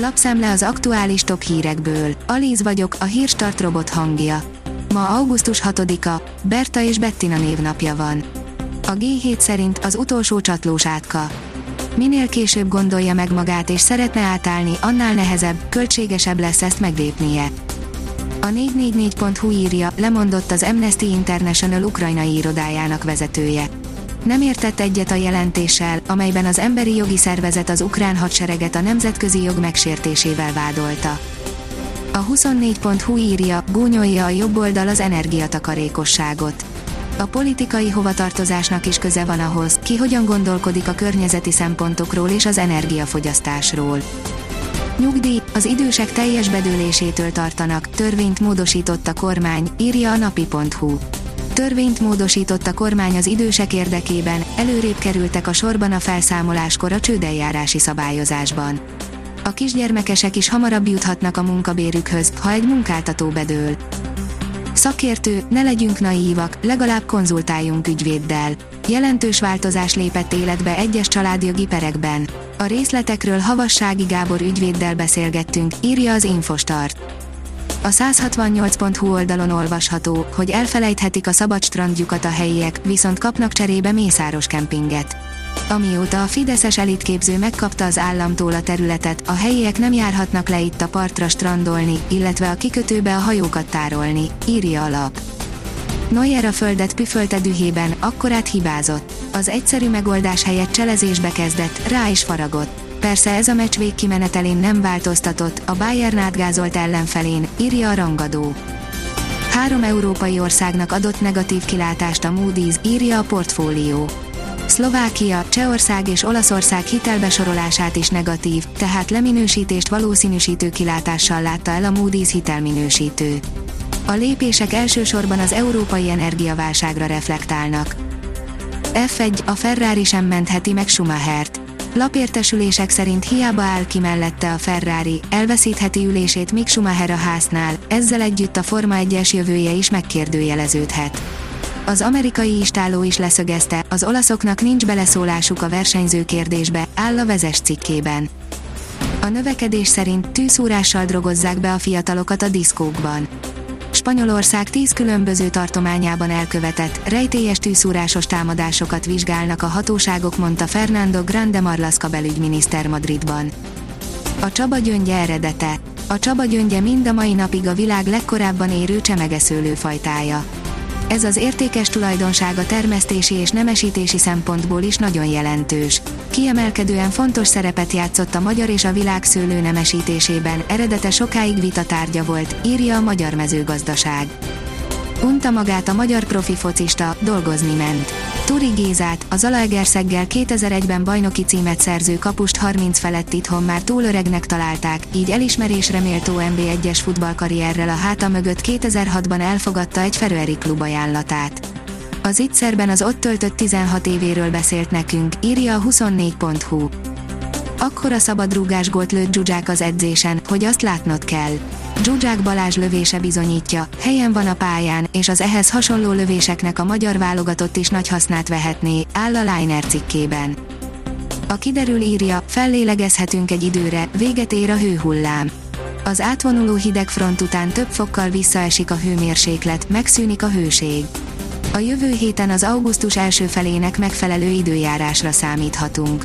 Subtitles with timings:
[0.00, 2.14] Lapszemle az aktuális top hírekből.
[2.26, 4.42] Alíz vagyok, a hírstart robot hangja.
[4.94, 8.24] Ma augusztus 6-a, Berta és Bettina névnapja van.
[8.82, 11.30] A G7 szerint az utolsó csatlós átka.
[11.96, 17.48] Minél később gondolja meg magát és szeretne átállni, annál nehezebb, költségesebb lesz ezt meglépnie.
[18.40, 23.68] A 444.hu írja, lemondott az Amnesty International ukrajnai irodájának vezetője.
[24.24, 29.42] Nem értett egyet a jelentéssel, amelyben az emberi jogi szervezet az ukrán hadsereget a nemzetközi
[29.42, 31.18] jog megsértésével vádolta.
[32.12, 36.64] A 24.hu írja, gúnyolja a jobb oldal az energiatakarékosságot.
[37.18, 42.58] A politikai hovatartozásnak is köze van ahhoz, ki hogyan gondolkodik a környezeti szempontokról és az
[42.58, 43.98] energiafogyasztásról.
[44.98, 50.98] Nyugdíj, az idősek teljes bedőlésétől tartanak, törvényt módosított a kormány, írja a napi.hu.
[51.58, 57.78] Törvényt módosított a kormány az idősek érdekében, előrébb kerültek a sorban a felszámoláskor a csődeljárási
[57.78, 58.80] szabályozásban.
[59.44, 63.76] A kisgyermekesek is hamarabb juthatnak a munkabérükhöz, ha egy munkáltató bedől.
[64.72, 68.52] Szakértő, ne legyünk naívak, legalább konzultáljunk ügyvéddel.
[68.88, 72.28] Jelentős változás lépett életbe egyes családjogi perekben.
[72.58, 77.26] A részletekről Havassági Gábor ügyvéddel beszélgettünk, írja az Infostart.
[77.82, 84.46] A 168.hu oldalon olvasható, hogy elfelejthetik a szabad strandjukat a helyiek, viszont kapnak cserébe mészáros
[84.46, 85.16] kempinget.
[85.68, 90.80] Amióta a Fideszes elitképző megkapta az államtól a területet, a helyiek nem járhatnak le itt
[90.80, 95.20] a partra strandolni, illetve a kikötőbe a hajókat tárolni, írja a lap.
[96.08, 99.12] Neuer a földet püfölte dühében, akkorát hibázott.
[99.32, 102.87] Az egyszerű megoldás helyett cselezésbe kezdett, rá is faragott.
[103.00, 108.54] Persze ez a meccs végkimenetelén nem változtatott, a Bayern átgázolt ellenfelén, írja a rangadó.
[109.50, 114.08] Három európai országnak adott negatív kilátást a Moody's, írja a portfólió.
[114.66, 122.28] Szlovákia, Csehország és Olaszország hitelbesorolását is negatív, tehát leminősítést valószínűsítő kilátással látta el a Moody's
[122.32, 123.38] hitelminősítő.
[124.06, 127.96] A lépések elsősorban az európai energiaválságra reflektálnak.
[128.92, 131.60] F1, a Ferrari sem mentheti meg Schumachert.
[131.98, 138.20] Lapértesülések szerint hiába áll ki mellette a Ferrari, elveszítheti ülését Mick Schumacher a háznál, ezzel
[138.20, 141.22] együtt a Forma 1-es jövője is megkérdőjeleződhet.
[141.86, 147.60] Az amerikai istáló is leszögezte, az olaszoknak nincs beleszólásuk a versenyző kérdésbe, áll a vezes
[147.60, 148.28] cikkében.
[149.20, 153.28] A növekedés szerint tűszúrással drogozzák be a fiatalokat a diszkókban.
[153.90, 162.08] Spanyolország tíz különböző tartományában elkövetett, rejtélyes tűszúrásos támadásokat vizsgálnak a hatóságok, mondta Fernando Grande Marlaska
[162.08, 163.50] belügyminiszter Madridban.
[164.40, 165.80] A Csaba gyöngye eredete.
[166.06, 170.44] A Csaba gyöngye mind a mai napig a világ legkorábban érő csemegeszőlőfajtája.
[171.08, 176.02] Ez az értékes tulajdonsága termesztési és nemesítési szempontból is nagyon jelentős.
[176.30, 182.24] Kiemelkedően fontos szerepet játszott a magyar és a világ szőlő nemesítésében, eredete sokáig vita tárgya
[182.24, 184.26] volt, írja a Magyar Mezőgazdaság.
[185.22, 188.12] Unta magát a magyar profi focista, dolgozni ment.
[188.46, 194.46] Turi Gézát, a Zalaegerszeggel 2001-ben bajnoki címet szerző kapust 30 felett itthon már túl öregnek
[194.46, 201.66] találták, így elismerésre méltó NB1-es futballkarrierrel a háta mögött 2006-ban elfogadta egy Feröeri klub ajánlatát.
[202.22, 207.07] Az ittszerben az ott töltött 16 évéről beszélt nekünk, írja a 24.hu.
[207.80, 211.58] Akkora szabadrúgás gólt lőtt Zsuzsák az edzésen, hogy azt látnod kell.
[212.02, 217.18] Zsuzsák Balázs lövése bizonyítja, helyen van a pályán, és az ehhez hasonló lövéseknek a magyar
[217.18, 220.56] válogatott is nagy hasznát vehetné, áll a Liner cikkében.
[221.48, 225.50] A kiderül írja, fellélegezhetünk egy időre, véget ér a hőhullám.
[226.04, 231.04] Az átvonuló hideg front után több fokkal visszaesik a hőmérséklet, megszűnik a hőség.
[231.72, 236.24] A jövő héten az augusztus első felének megfelelő időjárásra számíthatunk.